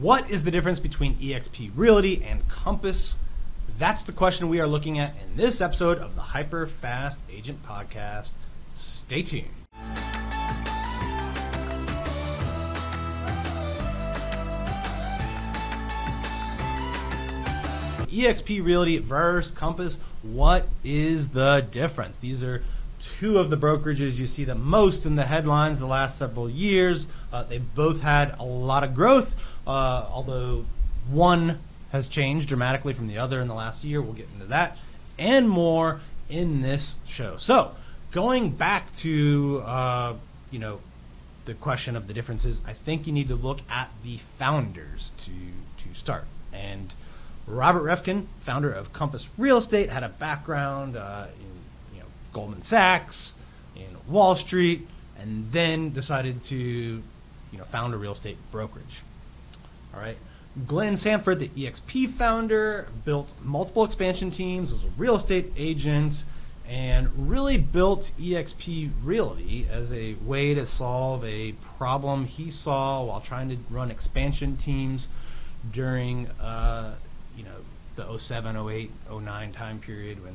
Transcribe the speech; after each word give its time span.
What 0.00 0.30
is 0.30 0.44
the 0.44 0.50
difference 0.50 0.78
between 0.78 1.14
eXp 1.14 1.70
Realty 1.74 2.22
and 2.22 2.46
Compass? 2.50 3.14
That's 3.78 4.02
the 4.02 4.12
question 4.12 4.50
we 4.50 4.60
are 4.60 4.66
looking 4.66 4.98
at 4.98 5.14
in 5.22 5.36
this 5.36 5.62
episode 5.62 5.96
of 5.96 6.14
the 6.14 6.20
Hyper 6.20 6.66
Fast 6.66 7.20
Agent 7.32 7.64
Podcast. 7.64 8.32
Stay 8.74 9.22
tuned. 9.22 9.48
eXp 18.10 18.62
Realty 18.62 18.98
versus 18.98 19.50
Compass. 19.50 19.96
What 20.22 20.68
is 20.84 21.30
the 21.30 21.66
difference? 21.70 22.18
These 22.18 22.44
are 22.44 22.62
two 22.98 23.38
of 23.38 23.48
the 23.48 23.56
brokerages 23.56 24.16
you 24.16 24.26
see 24.26 24.44
the 24.44 24.54
most 24.54 25.06
in 25.06 25.16
the 25.16 25.24
headlines 25.24 25.78
the 25.78 25.86
last 25.86 26.18
several 26.18 26.50
years. 26.50 27.06
Uh, 27.32 27.44
they 27.44 27.58
both 27.58 28.00
had 28.00 28.38
a 28.38 28.44
lot 28.44 28.84
of 28.84 28.94
growth, 28.94 29.36
uh, 29.66 30.06
although 30.10 30.64
one 31.10 31.58
has 31.92 32.08
changed 32.08 32.48
dramatically 32.48 32.92
from 32.92 33.06
the 33.06 33.18
other 33.18 33.40
in 33.40 33.48
the 33.48 33.54
last 33.54 33.84
year. 33.84 34.02
We'll 34.02 34.12
get 34.12 34.28
into 34.34 34.46
that 34.46 34.78
and 35.18 35.48
more 35.48 36.00
in 36.28 36.60
this 36.60 36.98
show. 37.06 37.36
So, 37.38 37.72
going 38.10 38.50
back 38.50 38.94
to 38.96 39.62
uh, 39.64 40.14
you 40.50 40.58
know 40.58 40.80
the 41.44 41.54
question 41.54 41.96
of 41.96 42.06
the 42.06 42.14
differences, 42.14 42.60
I 42.66 42.72
think 42.72 43.06
you 43.06 43.12
need 43.12 43.28
to 43.28 43.36
look 43.36 43.60
at 43.70 43.90
the 44.04 44.18
founders 44.18 45.10
to 45.18 45.30
to 45.30 45.98
start 45.98 46.24
and. 46.52 46.92
Robert 47.48 47.84
Reffkin, 47.84 48.26
founder 48.40 48.72
of 48.72 48.92
Compass 48.92 49.28
Real 49.38 49.58
Estate, 49.58 49.88
had 49.88 50.02
a 50.02 50.08
background 50.08 50.96
uh, 50.96 51.26
in 51.38 51.94
you 51.94 52.00
know, 52.00 52.06
Goldman 52.32 52.62
Sachs, 52.62 53.34
in 53.76 53.86
Wall 54.08 54.34
Street, 54.34 54.88
and 55.16 55.52
then 55.52 55.92
decided 55.92 56.42
to 56.42 56.56
you 56.56 57.02
know 57.58 57.62
found 57.64 57.94
a 57.94 57.96
real 57.96 58.12
estate 58.12 58.36
brokerage. 58.50 59.02
All 59.96 60.02
right. 60.02 60.16
Glenn 60.66 60.96
Sanford, 60.96 61.38
the 61.38 61.48
EXP 61.48 62.10
founder, 62.10 62.88
built 63.04 63.32
multiple 63.42 63.84
expansion 63.84 64.30
teams, 64.30 64.72
was 64.72 64.84
a 64.84 64.88
real 64.96 65.16
estate 65.16 65.52
agent, 65.56 66.24
and 66.68 67.08
really 67.30 67.58
built 67.58 68.10
EXP 68.18 68.90
Realty 69.04 69.66
as 69.70 69.92
a 69.92 70.14
way 70.24 70.54
to 70.54 70.66
solve 70.66 71.24
a 71.24 71.52
problem 71.78 72.24
he 72.26 72.50
saw 72.50 73.04
while 73.04 73.20
trying 73.20 73.48
to 73.50 73.56
run 73.70 73.90
expansion 73.90 74.56
teams 74.56 75.08
during 75.72 76.26
uh, 76.40 76.94
you 77.36 77.44
know 77.44 77.50
the 77.96 78.18
07, 78.18 78.56
08, 78.56 78.90
09 79.10 79.52
time 79.52 79.78
period 79.78 80.22
when 80.22 80.34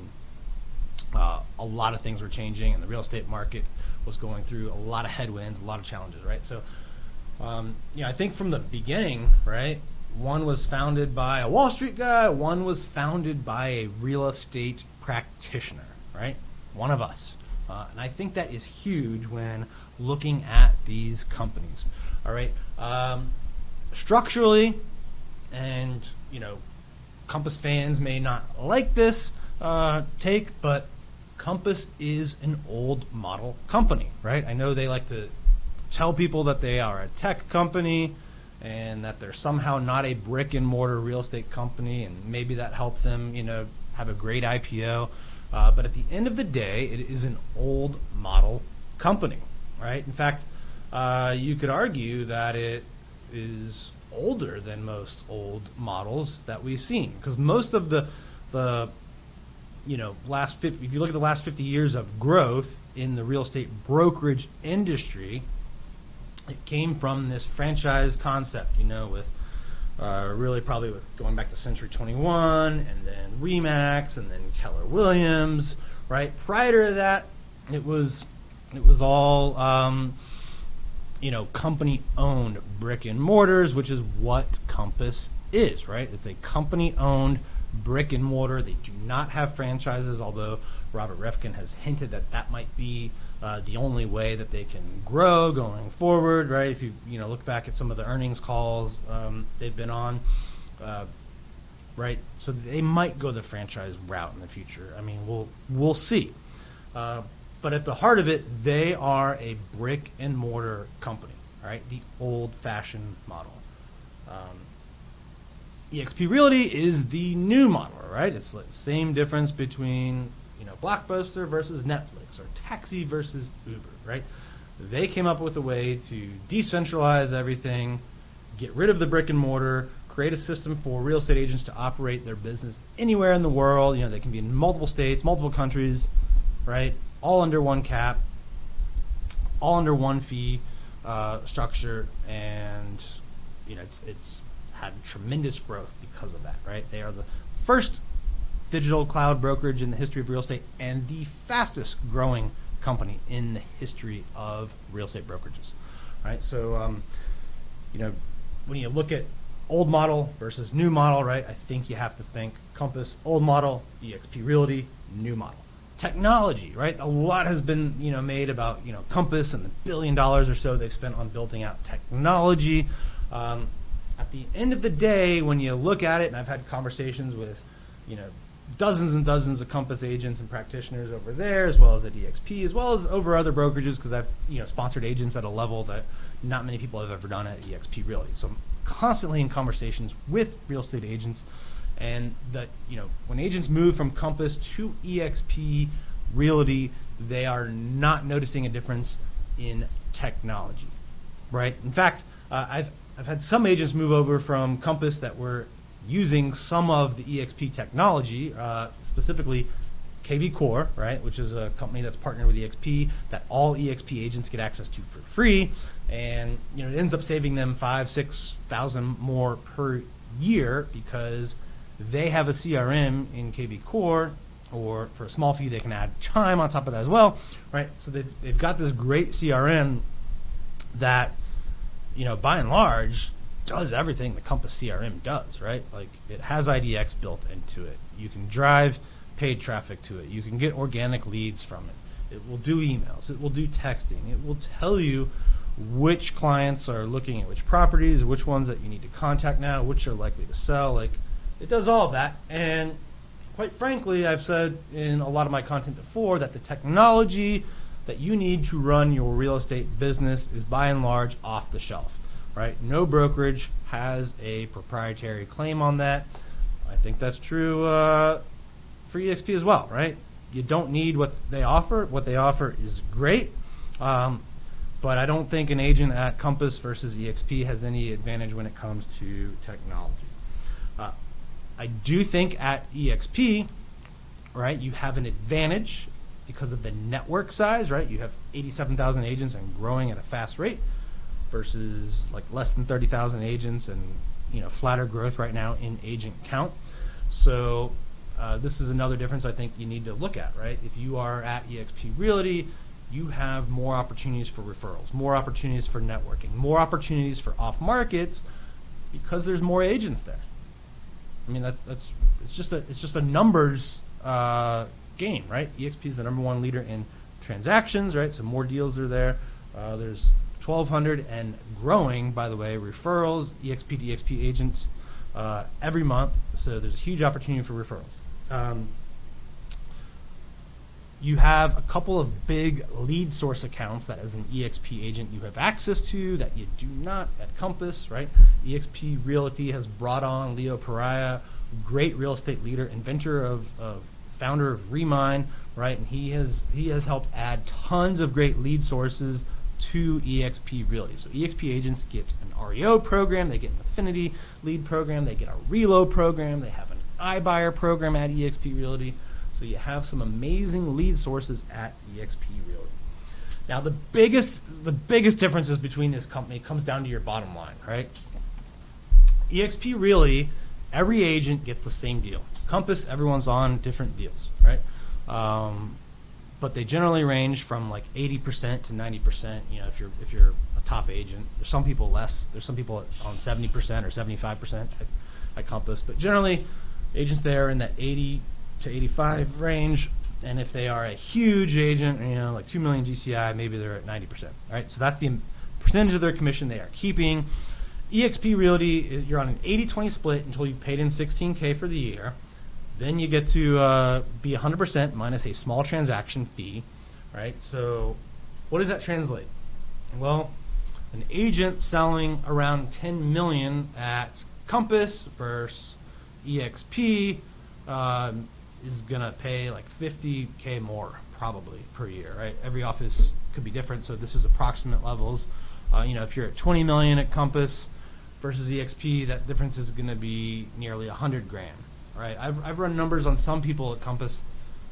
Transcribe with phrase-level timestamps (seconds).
[1.16, 3.64] uh, a lot of things were changing and the real estate market
[4.06, 6.44] was going through a lot of headwinds, a lot of challenges, right?
[6.46, 6.62] So,
[7.42, 9.80] um, know, I think from the beginning, right,
[10.16, 14.84] one was founded by a Wall Street guy, one was founded by a real estate
[15.02, 16.36] practitioner, right?
[16.74, 17.36] One of us.
[17.70, 19.66] Uh, and I think that is huge when
[20.00, 21.86] looking at these companies.
[22.26, 22.52] All right.
[22.78, 23.32] Um,
[23.94, 24.76] structurally,
[25.52, 26.60] and, you know,
[27.28, 29.32] Compass fans may not like this
[29.62, 30.88] uh, take, but
[31.38, 34.46] Compass is an old model company, right?
[34.46, 35.30] I know they like to
[35.92, 38.16] tell people that they are a tech company
[38.62, 42.74] and that they're somehow not a brick and mortar real estate company, and maybe that
[42.74, 45.10] helped them, you know, have a great IPO.
[45.52, 48.62] Uh, but at the end of the day, it is an old model
[48.98, 49.40] company,
[49.82, 50.06] right?
[50.06, 50.44] In fact,
[50.94, 52.84] uh, you could argue that it
[53.34, 58.08] is older than most old models that we've seen because most of the
[58.52, 58.90] the
[59.88, 63.16] you know last 50, if you look at the last 50 years of growth in
[63.16, 65.44] the real estate brokerage industry
[66.52, 69.30] it came from this franchise concept you know with
[70.00, 74.86] uh, really probably with going back to century 21 and then remax and then keller
[74.86, 75.78] williams
[76.10, 77.26] right prior to that
[77.72, 78.26] it was
[78.74, 80.14] it was all um,
[81.22, 86.10] you know, company owned brick and mortars, which is what Compass is, right?
[86.12, 87.40] It's a company owned
[87.74, 88.62] brick and mortar.
[88.62, 90.60] They do not have franchises, although
[90.94, 95.02] Robert Reffkin has hinted that that might be uh, the only way that they can
[95.06, 96.70] grow going forward, right?
[96.70, 99.90] If you you know look back at some of the earnings calls um, they've been
[99.90, 100.20] on,
[100.84, 101.06] uh,
[101.96, 102.20] right?
[102.40, 104.94] So they might go the franchise route in the future.
[104.98, 106.34] I mean, we'll we'll see.
[106.96, 107.24] Uh,
[107.62, 111.82] but at the heart of it, they are a brick and mortar company, right?
[111.90, 113.54] The old fashioned model.
[114.28, 114.62] Um,
[115.92, 118.34] EXP Realty is the new model, right?
[118.34, 124.24] It's the same difference between you know Blockbuster versus Netflix or taxi versus Uber, right?
[124.80, 128.00] They came up with a way to decentralize everything,
[128.58, 131.76] get rid of the brick and mortar, create a system for real estate agents to
[131.76, 133.98] operate their business anywhere in the world.
[133.98, 136.08] You know, they can be in multiple states, multiple countries,
[136.66, 136.94] right?
[137.22, 138.18] all under one cap,
[139.60, 140.60] all under one fee
[141.06, 143.04] uh, structure, and
[143.68, 144.42] you know it's it's
[144.74, 146.56] had tremendous growth because of that.
[146.68, 147.26] Right, they are the
[147.64, 148.00] first
[148.72, 152.52] digital cloud brokerage in the history of real estate and the fastest growing
[152.82, 155.74] company in the history of real estate brokerages.
[156.26, 157.04] Right, so um,
[157.94, 158.14] you know
[158.66, 159.26] when you look at
[159.70, 161.46] old model versus new model, right?
[161.48, 165.62] I think you have to think Compass, old model, EXP Realty, new model
[166.02, 167.00] technology, right?
[167.00, 170.50] A lot has been you know made about you know Compass and the billion dollars
[170.50, 172.88] or so they've spent on building out technology.
[173.32, 173.68] Um,
[174.18, 177.36] at the end of the day, when you look at it, and I've had conversations
[177.36, 177.62] with
[178.08, 178.30] you know
[178.78, 182.64] dozens and dozens of Compass agents and practitioners over there, as well as at EXP,
[182.64, 185.84] as well as over other brokerages, because I've you know sponsored agents at a level
[185.86, 186.04] that
[186.44, 188.32] not many people have ever done at EXP Realty.
[188.34, 191.44] So I'm constantly in conversations with real estate agents
[192.02, 195.88] and that you know when agents move from Compass to EXP
[196.34, 199.18] Realty, they are not noticing a difference
[199.60, 200.88] in technology,
[201.52, 201.76] right?
[201.84, 205.68] In fact, uh, I've I've had some agents move over from Compass that were
[206.08, 209.68] using some of the EXP technology, uh, specifically
[210.24, 214.50] KV Core, right, which is a company that's partnered with EXP that all EXP agents
[214.50, 215.72] get access to for free,
[216.10, 220.04] and you know it ends up saving them five, six thousand more per
[220.40, 221.56] year because
[222.00, 224.32] they have a CRM in KV Core,
[224.72, 227.38] or for a small fee they can add Chime on top of that as well,
[227.72, 227.90] right?
[227.98, 230.02] So they've they've got this great CRM
[230.96, 231.34] that
[232.16, 233.32] you know by and large
[233.72, 235.82] does everything the Compass CRM does, right?
[235.94, 237.98] Like it has IDX built into it.
[238.18, 239.00] You can drive
[239.38, 240.28] paid traffic to it.
[240.28, 242.36] You can get organic leads from it.
[242.36, 243.30] It will do emails.
[243.30, 244.30] It will do texting.
[244.30, 245.30] It will tell you
[245.78, 249.82] which clients are looking at which properties, which ones that you need to contact now,
[249.82, 250.94] which are likely to sell.
[250.94, 251.12] Like
[251.62, 252.36] it does all that.
[252.50, 252.98] And
[253.56, 257.64] quite frankly, I've said in a lot of my content before that the technology
[258.06, 261.80] that you need to run your real estate business is by and large off the
[261.80, 262.18] shelf
[262.56, 262.82] right?
[262.82, 266.26] No brokerage has a proprietary claim on that.
[266.90, 268.42] I think that's true uh,
[269.10, 270.16] for EXP as well, right?
[270.54, 272.06] You don't need what they offer.
[272.06, 273.52] What they offer is great,
[274.00, 274.42] um,
[275.02, 278.76] but I don't think an agent at Compass versus EXP has any advantage when it
[278.76, 280.26] comes to technology.
[281.00, 281.12] Uh,
[281.80, 283.68] I do think at EXP,
[284.54, 286.08] right, you have an advantage
[286.46, 288.08] because of the network size, right?
[288.08, 290.80] You have 87,000 agents and growing at a fast rate
[291.52, 294.02] versus like less than 30,000 agents and
[294.52, 296.72] you know flatter growth right now in agent count.
[297.30, 297.92] So
[298.40, 300.80] uh, this is another difference I think you need to look at, right?
[300.84, 302.68] If you are at eXp Realty,
[303.12, 308.44] you have more opportunities for referrals, more opportunities for networking, more opportunities for off markets
[309.12, 310.40] because there's more agents there.
[311.48, 312.12] I mean that's that's
[312.44, 314.86] it's just a it's just a numbers uh,
[315.18, 315.76] game, right?
[315.78, 317.06] EXP is the number one leader in
[317.42, 318.34] transactions, right?
[318.34, 319.38] So more deals are there.
[319.76, 320.32] Uh, there's
[320.66, 324.88] 1,200 and growing, by the way, referrals, EXP EXP agents
[325.36, 326.34] uh, every month.
[326.56, 328.04] So there's a huge opportunity for referrals.
[328.50, 328.90] Um,
[331.22, 335.42] you have a couple of big lead source accounts that, as an EXP agent, you
[335.42, 338.28] have access to that you do not at Compass, right?
[338.66, 341.42] EXP Realty has brought on Leo Pareja,
[341.86, 344.04] great real estate leader, inventor of, of
[344.34, 345.98] founder of Remine, right?
[345.98, 349.46] And he has he has helped add tons of great lead sources
[349.82, 351.16] to EXP Realty.
[351.18, 354.34] So EXP agents get an REO program, they get an affinity
[354.64, 359.14] lead program, they get a reload program, they have an iBuyer program at EXP Realty.
[359.54, 362.88] So you have some amazing lead sources at EXP Realty.
[363.68, 367.76] Now the biggest the biggest differences between this company comes down to your bottom line,
[367.88, 368.10] right?
[369.52, 370.50] EXP Realty,
[370.94, 372.42] every agent gets the same deal.
[372.68, 374.80] Compass, everyone's on different deals, right?
[375.28, 375.96] Um,
[376.62, 379.62] but they generally range from like 80% to 90%.
[379.70, 382.48] You know, if you're if you're a top agent, there's some people less.
[382.54, 383.68] There's some people on 70%
[384.06, 384.88] or 75%
[385.58, 386.66] at, Compass, but generally,
[387.14, 388.42] agents there in that 80
[388.84, 390.10] to 85 range.
[390.44, 393.96] And if they are a huge agent, you know, like 2 million GCI, maybe they're
[393.96, 394.46] at 90%.
[394.46, 395.34] All right, so that's the
[395.80, 397.46] percentage of their commission they are keeping.
[398.12, 401.98] EXP Realty, you're on an 80 20 split until you've paid in 16K for the
[401.98, 402.34] year.
[403.02, 406.84] Then you get to uh, be 100% minus a small transaction fee,
[407.34, 407.56] right?
[407.64, 408.16] So,
[408.70, 409.48] what does that translate?
[410.20, 410.52] Well,
[411.12, 415.96] an agent selling around 10 million at Compass versus
[416.46, 417.40] EXP
[417.88, 418.48] um,
[418.86, 422.56] is gonna pay like 50k more probably per year, right?
[422.64, 425.48] Every office could be different, so this is approximate levels.
[425.92, 427.88] Uh, you know, if you're at 20 million at Compass
[428.44, 431.78] versus EXP, that difference is gonna be nearly 100 grand
[432.16, 432.38] right?
[432.40, 434.44] I've, I've run numbers on some people at Compass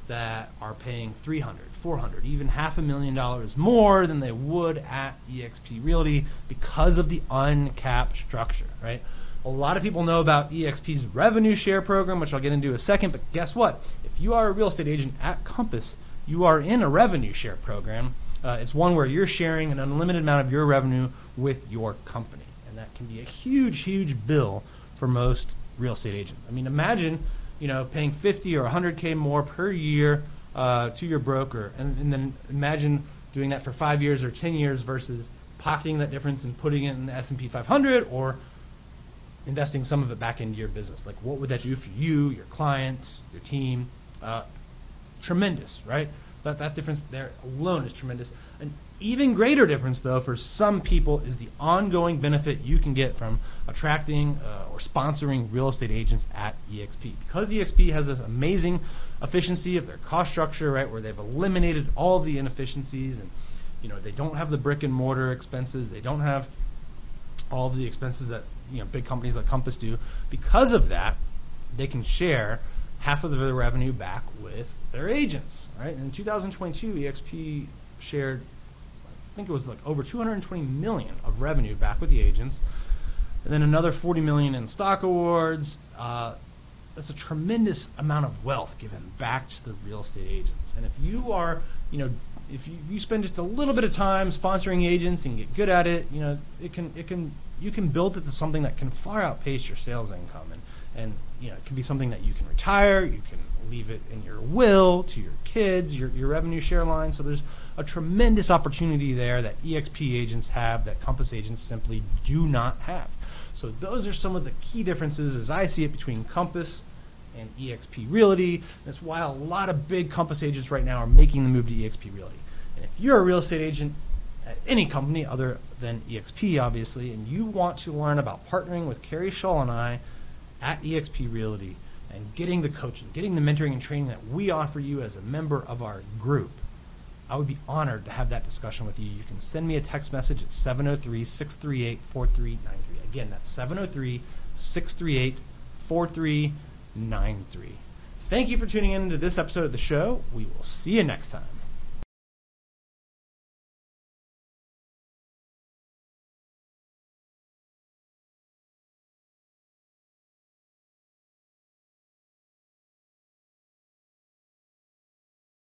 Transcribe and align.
that 0.08 0.50
are 0.60 0.74
paying 0.74 1.14
300, 1.14 1.68
400, 1.72 2.26
even 2.26 2.50
half 2.50 2.78
a 2.78 2.82
million 2.82 3.14
dollars 3.14 3.56
more 3.56 4.08
than 4.08 4.20
they 4.20 4.32
would 4.32 4.80
at 4.80 5.14
EXP 5.32 5.84
Realty 5.84 6.26
because 6.48 6.98
of 6.98 7.10
the 7.10 7.22
uncapped 7.30 8.18
structure, 8.18 8.66
right? 8.82 9.02
A 9.46 9.50
lot 9.50 9.78
of 9.78 9.84
people 9.84 10.04
know 10.04 10.20
about 10.20 10.52
EXP's 10.52 11.06
revenue 11.06 11.56
share 11.56 11.82
program, 11.82 12.20
which 12.20 12.34
I'll 12.34 12.40
get 12.40 12.52
into 12.52 12.70
in 12.70 12.76
a 12.76 12.80
second, 12.80 13.12
but 13.12 13.22
guess 13.32 13.56
what? 13.56 13.84
If 14.04 14.20
you 14.20 14.34
are 14.34 14.48
a 14.48 14.52
real 14.52 14.68
estate 14.68 14.88
agent 14.88 15.14
at 15.22 15.44
Compass, 15.44 15.96
you 16.26 16.44
are 16.44 16.60
in 16.60 16.82
a 16.82 16.90
revenue 16.90 17.32
share 17.32 17.56
program. 17.56 18.16
Uh, 18.44 18.58
it's 18.60 18.74
one 18.74 18.96
where 18.96 19.06
you're 19.06 19.28
sharing 19.28 19.72
an 19.72 19.80
unlimited 19.80 20.24
amount 20.24 20.46
of 20.46 20.52
your 20.52 20.66
revenue 20.66 21.10
with 21.38 21.72
your 21.72 21.96
company. 22.06 22.44
And 22.68 22.78
that 22.78 22.94
can 22.96 23.06
be 23.06 23.20
a 23.20 23.24
huge, 23.24 23.80
huge 23.80 24.26
bill 24.26 24.64
for 24.96 25.08
most 25.08 25.54
real 25.80 25.94
estate 25.94 26.14
agents. 26.14 26.42
I 26.48 26.52
mean, 26.52 26.68
imagine, 26.68 27.24
you 27.60 27.68
know, 27.68 27.86
paying 27.86 28.12
50 28.12 28.56
or 28.58 28.66
100K 28.66 29.16
more 29.16 29.44
per 29.44 29.72
year 29.72 30.24
uh, 30.56 30.90
to 30.92 31.06
your 31.06 31.20
broker, 31.20 31.72
and, 31.78 31.98
and, 32.00 32.12
then 32.12 32.34
imagine 32.50 33.04
doing 33.34 33.52
that 33.52 33.64
for 33.64 33.72
five 33.72 34.02
years 34.02 34.24
or 34.24 34.32
10 34.32 34.56
years 34.56 34.82
versus 34.82 35.30
pocketing 35.60 36.00
that 36.00 36.12
difference 36.12 36.44
and 36.44 36.58
putting 36.58 36.84
it 36.86 36.92
in 36.92 37.06
the 37.06 37.14
S&P 37.14 37.48
500 37.48 38.08
or 38.12 38.38
investing 39.46 39.84
some 39.84 40.02
of 40.02 40.12
it 40.12 40.20
back 40.20 40.42
into 40.42 40.58
your 40.58 40.68
business. 40.68 41.06
Like, 41.06 41.16
what 41.18 41.38
would 41.40 41.50
that 41.50 41.62
do 41.62 41.76
for 41.76 41.90
you, 41.90 42.30
your 42.30 42.46
clients, 42.46 43.20
your 43.32 43.42
team? 43.42 43.90
Uh, 44.22 44.44
tremendous, 45.22 45.80
right? 45.86 46.08
That, 46.44 46.60
that 46.60 46.76
difference 46.76 47.04
there 47.04 47.32
alone 47.44 47.84
is 47.84 47.94
tremendous. 47.94 48.32
An 48.60 48.74
even 49.00 49.34
greater 49.34 49.66
difference, 49.66 50.00
though, 50.00 50.20
for 50.20 50.36
some 50.36 50.82
people 50.82 51.20
is 51.20 51.38
the 51.38 51.48
ongoing 51.60 52.18
benefit 52.18 52.62
you 52.62 52.80
can 52.80 52.94
get 52.94 53.16
from 53.16 53.40
attracting 53.68 54.40
uh, 54.44 54.66
or 54.72 54.80
sponsoring 54.80 55.48
real 55.52 55.70
estate 55.70 55.92
agents 55.92 56.28
at 56.36 56.56
EXP. 56.72 57.14
Because 57.20 57.52
EXP 57.52 57.92
has 57.92 58.08
this 58.08 58.20
amazing 58.20 58.80
efficiency 59.22 59.78
of 59.78 59.86
their 59.86 59.98
cost 59.98 60.32
structure, 60.32 60.72
right, 60.72 60.90
where 60.90 61.02
they've 61.02 61.18
eliminated 61.18 61.88
all 61.96 62.18
of 62.18 62.26
the 62.26 62.38
inefficiencies 62.38 63.20
and 63.20 63.30
you 63.82 63.88
know 63.88 64.00
they 64.00 64.12
don't 64.12 64.36
have 64.36 64.52
the 64.52 64.58
brick 64.58 64.84
and 64.84 64.94
mortar 64.94 65.32
expenses, 65.32 65.90
they 65.90 66.02
don't 66.02 66.20
have 66.20 66.50
all 67.52 67.68
of 67.68 67.78
the 67.78 67.86
expenses 67.86 68.28
that 68.28 68.44
you 68.72 68.80
know 68.80 68.86
big 68.86 69.06
companies 69.06 69.38
like 69.38 69.46
Compass 69.46 69.76
do. 69.76 69.98
Because 70.30 70.74
of 70.74 70.90
that, 70.90 71.16
they 71.76 71.88
can 71.88 72.04
share 72.04 72.60
half 73.00 73.24
of 73.24 73.32
their 73.32 73.54
revenue 73.54 73.94
back 73.94 74.24
with 74.42 74.76
their 74.92 75.10
agents. 75.10 75.68
Right? 75.80 75.94
In 75.94 76.12
2022, 76.12 76.94
EXP 76.94 77.68
shared, 78.00 78.42
think 79.40 79.48
it 79.48 79.54
was 79.54 79.70
like 79.70 79.78
over 79.86 80.04
220 80.04 80.62
million 80.64 81.16
of 81.24 81.42
revenue 81.42 81.74
back 81.74 82.02
with 82.02 82.10
the 82.10 82.20
agents, 82.20 82.60
and 83.46 83.54
then 83.54 83.62
another 83.62 83.94
40 83.94 84.20
million 84.20 84.54
in 84.54 84.68
stock 84.68 85.02
awards. 85.02 85.78
Uh, 85.98 86.36
that's 86.96 87.10
a 87.10 87.16
tremendous 87.16 87.88
amount 87.98 88.26
of 88.26 88.44
wealth 88.44 88.78
given 88.78 89.12
back 89.18 89.48
to 89.48 89.64
the 89.64 89.74
real 89.88 90.02
estate 90.02 90.28
agents. 90.30 90.74
And 90.76 90.86
if 90.86 90.92
you 91.02 91.32
are, 91.32 91.62
you 91.90 92.00
know, 92.00 92.10
if 92.52 92.68
you, 92.68 92.76
you 92.90 93.00
spend 93.00 93.24
just 93.24 93.38
a 93.38 93.42
little 93.42 93.74
bit 93.74 93.86
of 93.86 93.96
time 93.96 94.32
sponsoring 94.32 94.86
agents 94.86 95.24
and 95.24 95.38
get 95.38 95.56
good 95.56 95.70
at 95.70 95.88
it, 95.88 96.08
you 96.12 96.20
know, 96.20 96.38
it 96.62 96.74
can 96.74 96.92
it 96.98 97.08
can 97.08 97.32
you 97.62 97.72
can 97.72 97.88
build 97.88 98.18
it 98.18 98.26
to 98.26 98.32
something 98.34 98.64
that 98.64 98.76
can 98.76 98.92
far 98.92 99.22
outpace 99.22 99.70
your 99.70 99.78
sales 99.78 100.12
income 100.12 100.52
and 100.52 100.62
and 100.96 101.14
you 101.40 101.50
know 101.50 101.56
it 101.56 101.64
can 101.66 101.78
be 101.78 101.84
something 101.84 102.10
that 102.10 102.24
you 102.24 102.34
can 102.34 102.48
retire 102.48 103.06
you 103.06 103.22
can 103.30 103.38
leave 103.70 103.90
it 103.90 104.02
in 104.12 104.24
your 104.24 104.40
will 104.40 105.04
to 105.04 105.20
your 105.20 105.32
kids 105.44 105.98
your, 105.98 106.10
your 106.10 106.28
revenue 106.28 106.60
share 106.60 106.84
line. 106.84 107.12
So 107.14 107.24
there's 107.24 107.44
a 107.78 107.84
tremendous 107.84 108.52
opportunity 108.52 109.14
there 109.14 109.42
that 109.42 109.62
exp 109.64 110.16
agents 110.16 110.50
have 110.50 110.86
that 110.86 111.02
compass 111.02 111.34
agents 111.34 111.62
simply 111.62 112.04
do 112.26 112.46
not 112.46 112.78
have. 112.82 113.10
So 113.54 113.70
those 113.70 114.08
are 114.08 114.14
some 114.14 114.36
of 114.36 114.46
the 114.46 114.52
key 114.62 114.84
differences 114.84 115.36
as 115.36 115.50
i 115.50 115.66
see 115.66 115.84
it 115.84 115.92
between 115.92 116.24
compass 116.24 116.82
and 117.38 117.50
exp 117.58 118.06
realty. 118.10 118.64
That's 118.86 119.02
why 119.02 119.20
a 119.20 119.32
lot 119.32 119.70
of 119.70 119.88
big 119.88 120.12
compass 120.12 120.44
agents 120.44 120.72
right 120.72 120.84
now 120.84 120.98
are 120.98 121.08
making 121.08 121.44
the 121.44 121.50
move 121.50 121.68
to 121.68 121.74
exp 121.74 122.14
realty. 122.14 122.40
And 122.76 122.86
if 122.86 123.00
you're 123.00 123.18
a 123.18 123.24
real 123.24 123.40
estate 123.40 123.62
agent 123.62 123.96
at 124.46 124.58
any 124.68 124.86
company 124.86 125.26
other 125.26 125.60
than 125.80 126.02
exp 126.10 126.62
obviously 126.62 127.12
and 127.12 127.28
you 127.28 127.46
want 127.46 127.78
to 127.80 127.92
learn 127.92 128.20
about 128.20 128.48
partnering 128.50 128.88
with 128.88 129.02
Keri 129.02 129.32
Shull 129.32 129.62
and 129.62 129.72
i 129.72 130.00
at 130.62 130.82
EXP 130.82 131.32
Realty 131.32 131.76
and 132.14 132.34
getting 132.36 132.62
the 132.62 132.70
coaching, 132.70 133.10
getting 133.14 133.36
the 133.36 133.42
mentoring 133.42 133.74
and 133.74 133.82
training 133.82 134.08
that 134.08 134.28
we 134.28 134.50
offer 134.50 134.80
you 134.80 135.02
as 135.02 135.16
a 135.16 135.22
member 135.22 135.64
of 135.68 135.84
our 135.84 136.02
group, 136.20 136.52
I 137.30 137.36
would 137.36 137.48
be 137.48 137.58
honored 137.68 138.06
to 138.06 138.12
have 138.12 138.30
that 138.32 138.44
discussion 138.44 138.86
with 138.86 139.00
you. 139.00 139.08
You 139.08 139.24
can 139.24 139.40
send 139.40 139.68
me 139.68 139.76
a 139.76 139.82
text 139.82 140.12
message 140.12 140.42
at 140.42 140.50
703 140.50 141.24
638 141.24 142.00
4393. 142.02 143.10
Again, 143.10 143.30
that's 143.30 143.48
703 143.48 144.22
638 144.56 145.40
4393. 145.80 147.70
Thank 148.22 148.50
you 148.50 148.58
for 148.58 148.66
tuning 148.66 148.92
in 148.92 149.10
to 149.10 149.18
this 149.18 149.38
episode 149.38 149.66
of 149.66 149.72
the 149.72 149.78
show. 149.78 150.24
We 150.34 150.46
will 150.46 150.64
see 150.64 150.98
you 150.98 151.04
next 151.04 151.30
time. 151.30 151.59